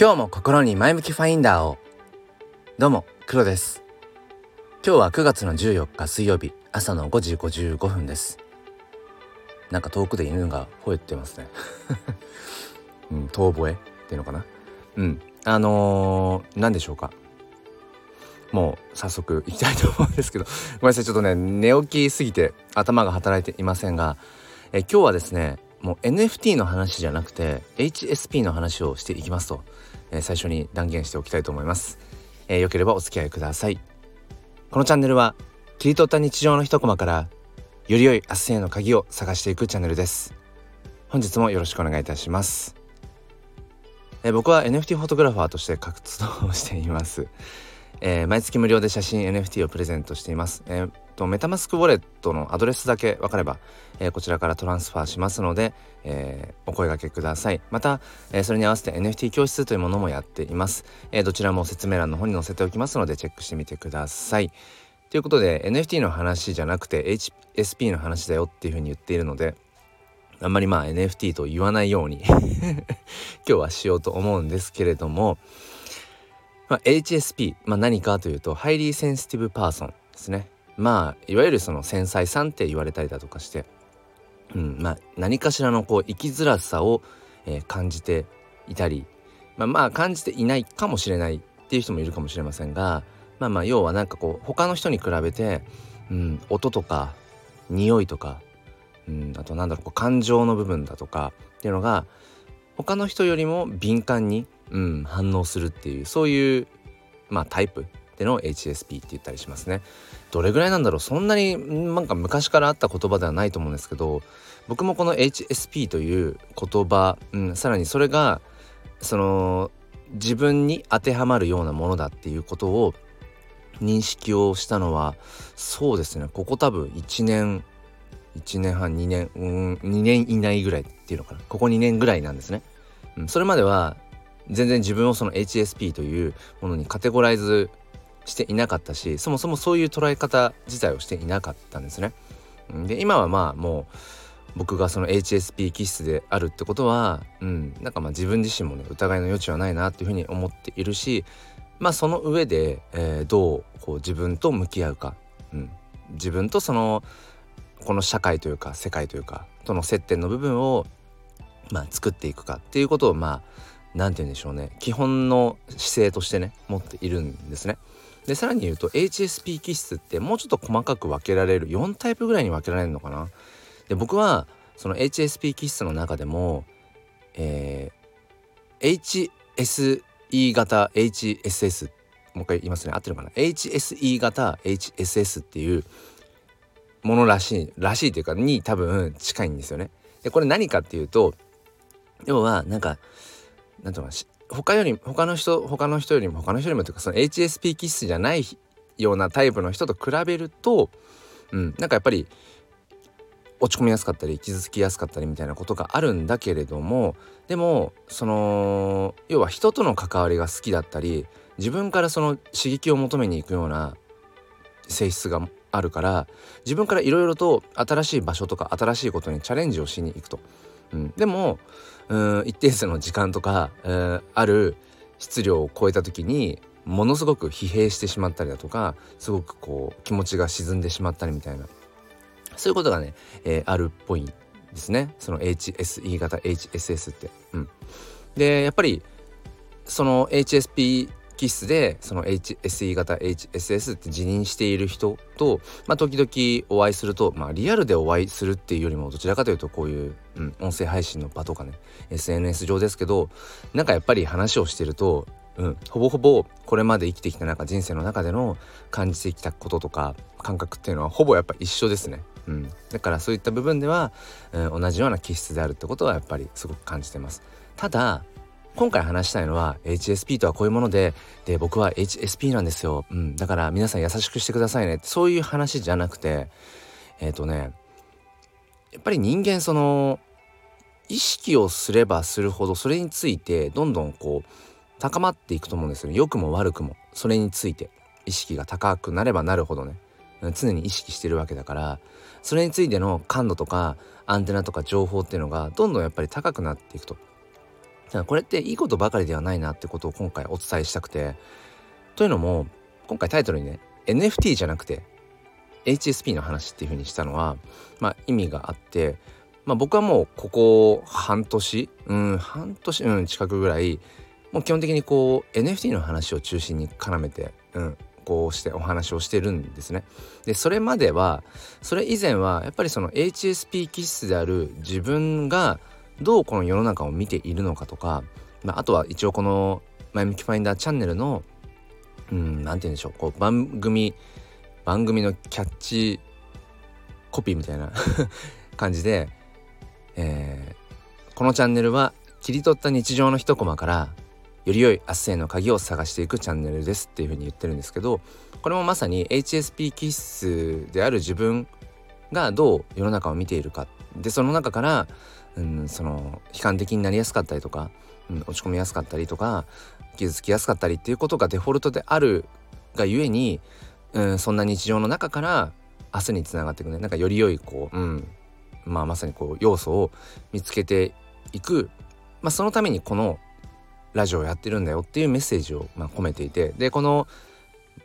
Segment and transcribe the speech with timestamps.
[0.00, 1.76] 今日も心に前向きファインダーを。
[2.78, 3.82] どうも黒です。
[4.86, 8.38] 今日は9月の14日水曜日朝の5時55分です。
[9.72, 11.48] なんか遠くで犬が吠えてますね。
[13.10, 14.44] うん遠吠えっていうのかな？
[14.98, 15.20] うん。
[15.44, 17.10] あのー、何でしょうか？
[18.52, 21.04] もう早速行きたいと思うんですけどごめんなさい。
[21.06, 24.16] ちょっとね寝起きすぎて頭が働いていませんが
[24.70, 29.62] え今日はですねもう NFT の話じゃなくて HSP の話をしていきますと、
[30.10, 31.98] えー、最初に断言しておきたいと思います、
[32.48, 33.78] えー、よければお付き合いください。
[34.70, 35.34] このチャンネルは
[35.78, 37.28] 切り取った日常の一コマから
[37.86, 40.34] より良い明日への鍵を探していくチャンネルです。
[41.08, 42.74] 本日もよろしくお願いいたします、
[44.24, 47.28] えー、僕は NFT フォトグラファーとして活動しています。
[48.00, 50.62] えー、毎月無料で写真 NFT をプレゼントしています。
[50.66, 53.58] えー、とメタマスクウォレットのアドレスだけ分かれば、
[53.98, 57.60] えー、こちらからトランスファーしますので、えお声掛けください。
[57.70, 58.00] また、
[58.32, 60.84] えそれに合わせて NFT 教室というものもやっています。
[61.12, 64.52] えどちらも説明欄の方に載せておきますのでチェックしてみてください。
[65.10, 67.04] ということで NFT の話じゃなくて
[67.56, 69.54] HSP の話だよっていうふうに言っているので
[70.40, 72.36] あんまりまあ NFT と言わないように 今
[73.44, 75.38] 日はしようと思うんですけれども
[76.68, 80.48] まあ、HSP、まあ、何かというと Highly Sensitive Person ですね。
[80.76, 83.64] まあいわゆるその繊細さんって言われたりだとかして、
[84.54, 87.02] うんまあ、何かしらのこう生きづらさを、
[87.46, 88.26] えー、感じて
[88.68, 89.04] いたり、
[89.56, 93.02] まあ、まあ感じていないかもしれないっていう人もいるかもしれませんが
[93.40, 95.62] まあまあ要はなんかこう他の人に比べて、
[96.10, 97.14] うん、音とか
[97.70, 98.40] 匂いとか、
[99.08, 102.06] うん、あとなんだろうこう感情の部分だとかっていうのが
[102.76, 106.66] 他の人よりも敏感にうん、反応するっていうそういう、
[107.28, 107.86] まあ、タイプ
[108.18, 109.80] での HSP って言ったりしますね。
[110.30, 111.56] どれぐらいなんだろうそんなに
[111.94, 114.20] なんか昔からあった言葉ではないと思うんですけど
[114.66, 118.40] 僕もこの HSP という言葉、うん、さらにそれが
[119.00, 119.70] その
[120.12, 122.94] 自分に当てはまるようなものだっていうことを
[123.80, 125.14] 認識をしたのは
[125.56, 127.64] そうですねここ多分1年
[128.38, 132.62] 1年半2年うん2年以内ぐらいっていうのかなここ2年ぐらいなんですね。
[133.16, 133.96] うん、それまでは
[134.50, 137.70] 全然自分をその HSP というものにカテゴライズ
[138.24, 142.12] していなかったしそもそもそういう捉え方自体をしていなかったんですね。
[142.86, 143.96] で今はまあもう
[144.56, 151.24] 僕がその HSP 気質であるってことは、うん、なんかまあ自分自身もね疑いの余地はないなっていうふうに思っているし
[151.78, 155.14] まあその上で、えー、どうこう自分と向き合うか、
[155.52, 155.70] うん、
[156.12, 157.02] 自分とその
[157.84, 160.86] この社会というか世界というかとの接点の部分を
[161.70, 163.42] まあ作っていくかっていうことをまあ
[163.98, 167.76] 何て言うんでしょうね基本の姿勢としてね持っているんですね。
[168.26, 173.28] でさらに言うと HSP 気質ってもうちょっと細かく分けられる4タイプぐらいに分けられるのかな。
[173.88, 176.64] で僕はその HSP 気質の中でも、
[177.34, 181.90] えー、HSE 型 HSS
[182.34, 185.84] もう一回言いますね合ってるかな？HSE 型 HSS っていう
[187.02, 189.90] ものらしいらしいというかに多分近いんですよね。
[190.22, 191.34] でこれ何かっていうと
[192.26, 192.98] 要はなんか
[193.82, 194.12] なんていうの
[194.50, 198.44] 他より他の人他の人よりも他の人よりもというかその HSP 気質じゃない
[198.96, 200.90] ようなタイプの人と比べると、
[201.52, 202.26] うん、なんかやっぱり
[203.60, 207.16] 落ち込みやすかったり傷つきやすかったりみたいなことがあるんだけれども
[207.48, 211.26] でもその要は人との関わりが好きだったり
[211.58, 213.94] 自分からその刺激を求めに行くような
[214.86, 216.26] 性質があるから
[216.64, 220.38] 自分からいろいろと新しい場所とか新しいことにチャレンジをしに行くと。
[220.92, 221.58] うん、でも
[222.08, 224.76] うん一定数の時間とか、えー、ある
[225.18, 231.66] 質量を超えた時にものすごく疲弊してしまったりだとかすごくこう気持ちが沈んでしまったりみたいな。
[232.56, 234.32] そういうことがね、えー、あるっぽいんで
[234.74, 235.14] すね。
[235.18, 237.30] その HSE 型 HSS って。
[237.52, 237.68] うん、
[238.36, 239.02] でやっぱり
[239.84, 251.74] その HSP 気質でその HSE 型 HSS って自認している人と、まあ、時々お会いすると、まあ、リアルでお会いするっていうよりもどちらかというとこういう、うん、音声配信の場とかね
[252.10, 253.30] SNS 上ですけど
[253.72, 258.56] なんかやっぱり話をしてると、うん、ほぼほぼこれまで生きてきた中人生の中での
[258.90, 262.20] 感じてきたこととか感覚っていうのはほぼやっぱ一緒ですね。
[262.48, 264.10] うん、だからそういった部分では、
[264.52, 267.42] うん、同じような気質であるってことはやっぱりすごく感じてます。
[267.76, 268.24] ただ
[268.78, 271.12] 今回話したいのは HSP とはこういうもので
[271.46, 275.00] で僕は HSP なんですよ、うん、だから皆さん優しくしてくださいね。
[275.02, 276.48] そういう話じゃなくて
[277.18, 277.72] えっ、ー、とね
[278.92, 280.20] やっぱり人間その
[281.08, 284.50] 意識をすればするほどそれについてどんどんこう
[285.00, 286.16] 高まっていくと思うんですよね。
[286.16, 287.90] 良くも悪くもそれについて。
[288.28, 289.96] 意識が高くなればなるほどね。
[290.54, 291.98] 常に意識してるわけだから
[292.42, 297.16] それについての感度とかアンテナとか情報っていうのがどんどんやっぱり高くなっていくと。
[298.10, 301.36] ただこれっていいことばかりではないなってことを今回お伝えしたくて
[302.16, 302.66] というのも
[303.06, 305.02] 今回タイトルにね NFT じゃなくて
[305.84, 307.56] HSP の話っていう風にしたのは、
[308.00, 309.16] まあ、意味があって、
[309.64, 314.00] まあ、僕はもうここ半年うん半年うん近くぐらい
[314.52, 320.04] もう基本的にこう NFT の話を中心に絡めて、うん、こうしてお話をしてるんですね。
[320.44, 321.42] でそれまでは
[321.82, 325.80] それ以前はやっぱりその HSP 気質である自分が
[326.20, 328.22] どうこの世の中を見ているのかとか、
[328.64, 329.82] まあ、あとは一応この
[330.12, 331.42] 「前向きファインダーチャンネルの」
[332.30, 334.14] うん何て言うんでしょうこう番組
[334.84, 336.20] 番組のキャッチ
[337.30, 337.92] コピーみたいな
[338.76, 339.28] 感じで、
[340.16, 344.08] えー、このチャンネルは切り取った日常の一コマから
[344.64, 348.20] より良い明日への鍵を探していくチャンネルですっていうふうに言ってるんですけど
[348.60, 351.66] これもまさに HSP 気質である自分
[352.32, 353.86] がどう世の中を見ているか。
[354.16, 355.06] でその中から、
[355.56, 357.90] うん、その悲観的になりやすかったりとか、
[358.30, 359.64] うん、落ち込みやすかったりとか
[360.16, 362.44] 傷つきやすかったりっていうことがデフォルトである
[362.94, 363.60] がゆえに、
[364.12, 365.72] うん、そんな日常の中から
[366.14, 368.28] 明日につながっていくねなんかより良いこう、うん、
[368.84, 370.10] まあまさにこう要素を
[370.52, 371.14] 見つけて
[371.52, 371.90] いく、
[372.42, 373.38] まあ、そのためにこの
[374.14, 377.28] ラジオをやってるんだよっていうメッセージをまあ込めていてでこの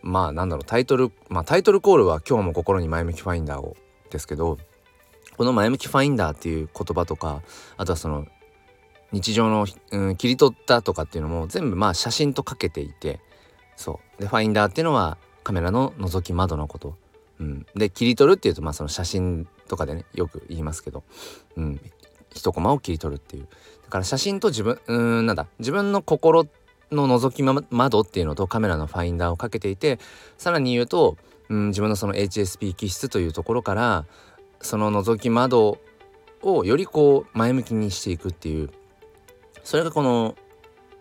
[0.02, 3.76] まあなんだろうタイトルまあタイトルコールは「今日も心に前向きファインダーを」
[4.12, 4.58] ですけど
[5.38, 7.42] この前向きファインダーっていう言葉とか
[7.78, 8.26] あとはその
[9.12, 13.20] 日常の、うん、切り取ったとかっていうのも全部まあ写真とかけていて
[13.76, 14.22] そう。
[14.22, 16.96] でファインダーっていうのはカメラの覗き窓のこと、
[17.40, 21.04] うん、で切り取るっていうとまあその写真とかでねよく言いますけど、
[21.56, 21.82] うん、
[22.34, 23.48] 一コマを切り取るっていう。
[23.84, 25.48] だから写真と自分うんなんだ。
[25.60, 26.48] 自分の心
[26.92, 30.00] の覗き窓っていうのとカメラのファインダーをかけていて
[30.38, 31.18] さらに言うと、
[31.50, 34.06] うん、自分のその HSP 気質というところから
[34.64, 35.78] その覗き窓
[36.42, 38.70] をよりこう前向きにしていくっていう
[39.64, 40.36] それがこの、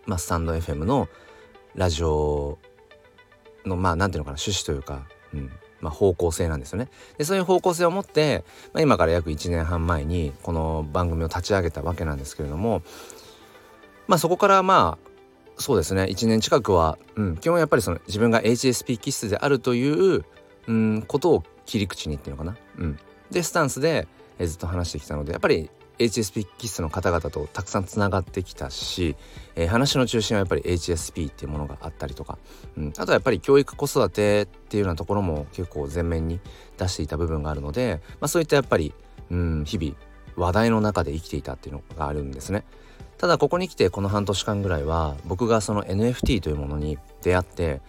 [0.06, 1.08] まあ、スタンド FM の
[1.74, 2.58] ラジオ
[3.64, 5.50] のまあ何ていうのかな趣旨というか、うん
[5.80, 6.88] まあ、方向性なんですよね。
[7.18, 12.82] でそういう方向性を持って、まあ、今から約1年半前にこの番組を立ち上げたわけなんですけれども
[14.06, 15.12] まあそこからまあ
[15.58, 20.24] そうですね1年近くは、うん、基本やっぱりその自分が HSP 気質であるという、
[20.66, 22.56] うん、ことを切り口にっていうのかな。
[22.78, 22.98] うん、
[23.32, 24.06] でスタンスで、
[24.38, 29.14] ずっと話してきたのでやっぱり HSP 気質の方々とたくさんつながってきたし、
[29.54, 32.38] えー、話の中心はやっぱり HSP っていうものがあったりとか、
[32.76, 36.40] うん、あとはやっぱり教育子育てっていうようなところも結構前面に
[36.78, 38.94] 出していた部分があるので、まあ、そういったやっぱり、
[39.30, 39.94] うん、日々
[40.36, 42.64] 話題の中で生きていたっていうのがあるんですね。
[43.18, 47.80] ただここに来てこの半年間ぐらいは僕がその NFT というものに出会って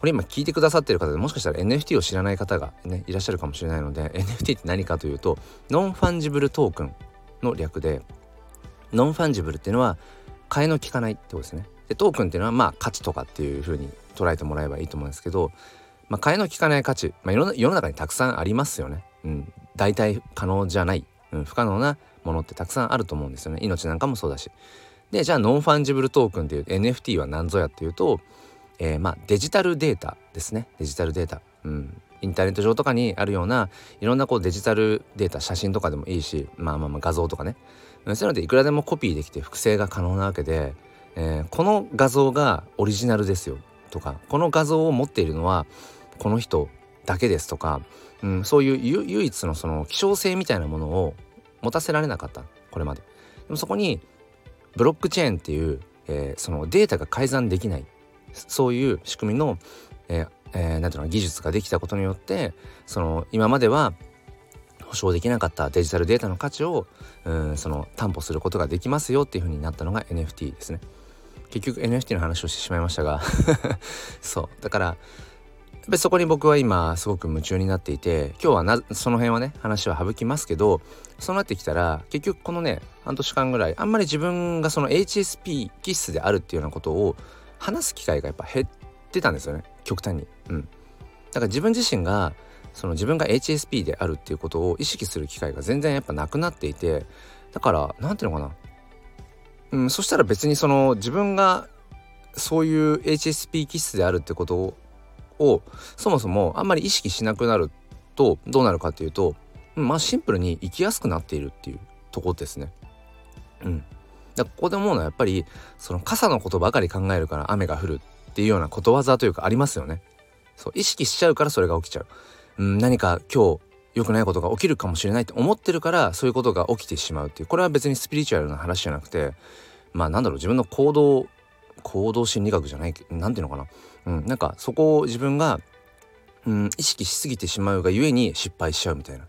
[0.00, 5.38] これ今聞いてくださってる方でもしかしたら NFT を知らない方がねいらっしゃるかもしれないので NFT って何かというと
[5.70, 6.94] Non-Fungible Token
[7.42, 8.02] の略で
[8.92, 9.98] Non-Fungible っていうのは
[10.48, 11.66] 替えの利かないってことですね。
[11.88, 15.52] でトークンっていうのはまあ価値とかっていう風に捉えてもらえばいいと思うんですけど、
[16.08, 23.60] まあ、替えの利かない価値、まあ、世の世の中にたくさんありますよね、うん、代替可能じゃない、うん、不可能なものってたくさんあると思うんですよね。
[23.62, 24.50] 命なんかもそうだし。
[25.10, 28.20] でじゃあノンファンジブルトークンっていう NFT は何ぞやっていうと、
[28.78, 30.68] えー、まあデジタルデータですね。
[30.78, 33.68] デジタルデータ、うん、インターネット上とかにあるような
[34.00, 37.56] いろんなこうデジタルデータ写真とかでもいいしまあまあまあ画像とかね。
[38.04, 40.74] そういうのでいくらでもコピーできて複製が可能なわけで、
[41.16, 43.58] えー、この画像がオリジナルですよ。
[43.90, 45.66] とかこの画像を持っているのは
[46.18, 46.68] この人
[47.06, 47.80] だけですとか、
[48.22, 51.14] うん、そういう唯一のその希少性みたいなものを
[51.62, 52.42] 持たせられなかった。
[52.70, 53.00] これまで。
[53.00, 53.06] で
[53.48, 54.00] もそこに
[54.76, 57.86] ブロックチェーンっていう、えー、そのデータが改ざんできない。
[58.32, 59.58] そういう仕組みの、
[60.08, 62.52] えー、えー、なんていうの技術ができたことによって
[62.86, 63.92] その今までは
[64.84, 66.86] 保証できなかったデジタルデータの価値を
[67.24, 70.80] うんその担保することができますよっていうふうになったのが NFT ですね。
[71.50, 73.22] 結局 NFT の話をしてしまいましたが
[74.20, 74.96] そうだから
[75.96, 80.82] そこに僕は今すごく夢中になっていて今日はなその辺はね話は省きますけど
[81.18, 87.16] そうなってきたら結局このね半年間ぐらいあんまり自分がその HSP 気質であるっていうようなことを
[87.58, 88.68] 話す機会がやっぱ減っ
[89.10, 90.26] てたんですよね極端に。
[90.50, 90.68] うん、だ
[91.34, 92.32] から自分自身が
[92.72, 97.06] その自分が HSP であるっていうことを意識する機会が全然やっぱなくなっていて
[97.52, 98.54] だから何ていうのか
[99.72, 101.68] な、うん、そしたら別にその自分が
[102.34, 104.74] そういう HSP 気質であるってこと
[105.38, 105.62] を
[105.96, 107.70] そもそもあんまり意識しなくなる
[108.14, 109.36] とどうなるかっていうと、
[109.76, 111.78] まあシンプルに生きやすくなっているっていう
[112.10, 112.72] とこですね。
[113.64, 113.84] うん。
[114.38, 115.44] だここで思うのはやっぱり
[115.78, 120.02] その傘のことばかり考えるから雨が降るっていうようなことわざというかありますよね。
[120.56, 122.06] そう意識しちゃうからそれが起きちゃう。
[122.58, 123.60] うん、何か今日
[123.94, 129.32] 良くないことが起きるかもしれないって思ってるからそういうことが起きてしまうっていうこれは別にスピリチュアルな話じゃなくて
[129.92, 131.26] まあなんだろう自分の行動
[131.82, 133.66] 行動心理学じゃない何ていうのかな、
[134.06, 135.60] うん、なんかそこを自分が、
[136.46, 139.26] うん、意識しすぎてしまうがゆえに失敗しちゃうみたいな、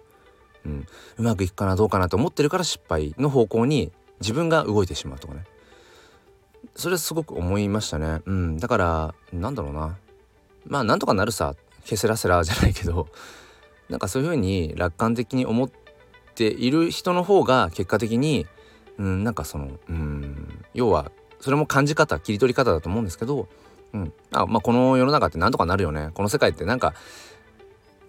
[0.66, 0.88] うん、
[1.18, 5.44] うまくいくかなどうかなと思ってるから失敗の方向に自分が動いてしまうとかね。
[6.76, 9.98] それすごく思いましたね、うん、だからなんだろうな。
[10.66, 13.08] まあなんとかなるさケセラセラじゃないけど
[13.90, 15.72] なんかそういう風に楽観的に思っ
[16.36, 18.46] ている人の方が結果的に、
[18.98, 23.48] うん、なんかその、うん、要はそれも感じ方切り取り方だと思うんですけど、
[23.94, 24.14] うん。
[24.32, 26.12] あまあ、この世の中ってなんとかなるよね。
[26.14, 26.94] この世界ってなんか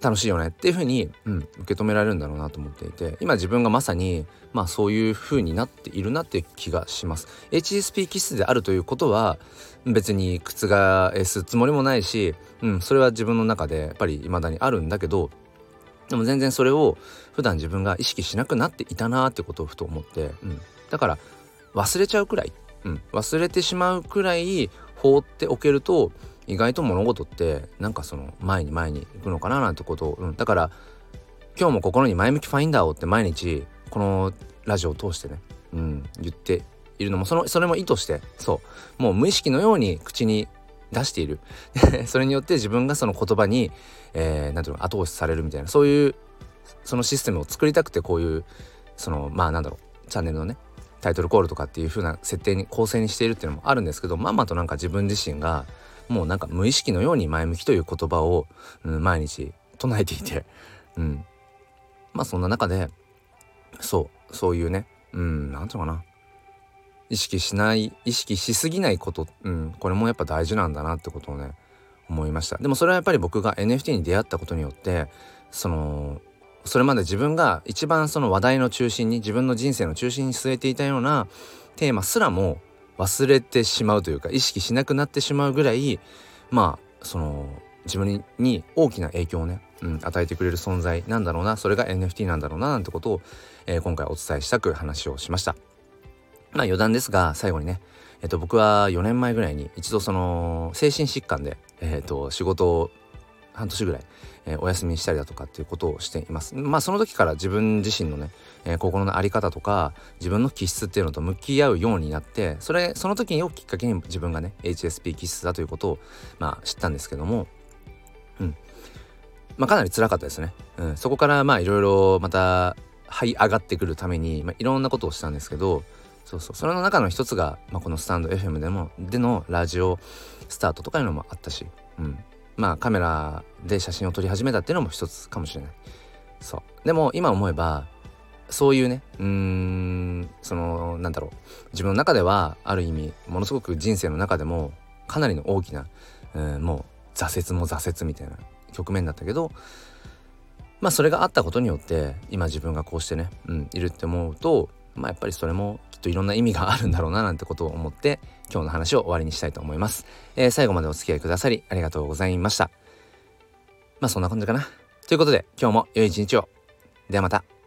[0.00, 7.28] 楽しいよねっていう風に、うん、受け止められるんだろうなと思っていて今自分がまさにまあそういう風になっているなっていう気がします。
[7.52, 9.38] HSP 気質であるということは
[9.84, 15.30] 別に覆すつもりもないし、うん、それは自分の中でやっぱり未だにあるんだけど
[16.08, 16.98] でも全然それを
[17.32, 21.18] 普段自分が意識しなくなっていたなってことをふと思って、うん、だから
[21.74, 22.52] 忘れちゃうくらい、
[22.84, 26.12] うん、忘れてしまうくらい放っておけると
[26.50, 30.70] 意外と物事ってなんかその前に前に行くのかななんてことを、うん、だから
[31.58, 34.32] 今日も心に前向きファインダーをって毎日この
[34.64, 35.38] ラジオを通してね、
[35.72, 36.62] うん、言って
[36.98, 38.60] いるのもそのそれも意図してそ
[38.98, 39.02] う。
[39.02, 40.48] もう無意識のように口に
[40.92, 41.38] 出している。
[42.06, 43.70] それによって自分がその言葉に、
[44.12, 46.14] えー、なんていうの後押しされるみたいなそういう
[46.84, 48.44] そのシステムを作りたくてこういう
[48.96, 50.56] そのまあなんだろうチャンネルのね
[51.00, 55.66] タイトルコールとかっていう風な設定に構成にしているっていうのもあるんですけどまんまとなんか自分自身が
[56.10, 58.46] もうなんか無意識のように前向きという言葉を、
[58.84, 60.44] うん、毎日唱えていて、
[60.96, 61.24] うん、
[62.12, 62.88] まあそんな中で
[63.80, 66.04] そうそういうねうん何ていうのかな。
[67.08, 71.52] 意識しない意識しすぎないこと、うん、これもやっぱ大事なんだなってことをね
[72.08, 72.58] 思いました。
[72.58, 75.08] でもそれはやっぱり僕が NFT に出会ったことによって
[75.50, 76.20] その
[76.64, 81.26] それまで自分が一番その話題の中心に自分の人生の中心に据えていたような
[81.76, 82.58] テーマすらも
[83.00, 85.98] 忘れてしまうというか意識しなくなってしまうぐらい
[86.50, 87.46] まあその
[87.86, 93.20] 自分に大きな影響をね、うん、与えてくれる存在なんだろうなそれが NFT なんだろうななんてことを、
[93.66, 95.56] えー、今回お伝えしたく話をしました。
[96.52, 97.80] まあ余談ですが最後にね
[98.22, 102.90] えっと僕は4年前ぐらいに一度その精神疾患でえっと仕事を
[103.60, 104.00] 半年ぐらい、
[104.46, 106.54] えー、お休みしたりだとかっていうことをしています。
[106.54, 108.30] まあその時から自分自身のね、
[108.64, 115.98] えー、心の在り方とか自分の気質っていうのと向き合うようになってそれその時をきっかけに自分がね HSP 気質だということを
[116.38, 117.46] まあ知ったんですけども
[118.40, 118.56] うん。
[119.56, 122.76] まあかなり辛かったですね、うん、そこからまあいろいろまた
[123.08, 125.82] 這い上がってくるために、まあ、いろんなことをしたんですけど
[126.24, 126.56] そうそう。
[126.56, 129.98] それの中の一つが、まあ、このスタンド FM でもでのラジオ
[130.48, 131.66] スタートとかいうのもあったし、
[131.98, 132.18] うん、
[132.60, 135.70] まあカメラで写真を撮り始めたっていうのも一つかもしれない。
[136.40, 136.86] そう。
[136.86, 137.86] でも今思えば
[138.50, 141.36] そういうねうーんそのなんだろう。
[141.72, 144.72] 自分の中ではある意味ものすごく人生の中でも
[145.06, 145.86] かなりの大きな、
[146.34, 148.36] う、もう挫折も挫折みたいな
[148.72, 149.50] 局面だったけど
[150.82, 158.20] まあそれがあったことによって今自分がこうしてね、うん、いるって思うとまあやっぱりそれもきっといろんな意味があるんだろうななんてことを思って
[158.52, 160.06] 今日の話を終わりにしたいと思います。
[160.36, 162.70] えー、最後までお付き合いくださりありがとうございました。
[164.00, 164.66] まあそんな感じかな。
[165.06, 166.48] ということで今日も良い一日を。
[167.08, 167.59] ではまた。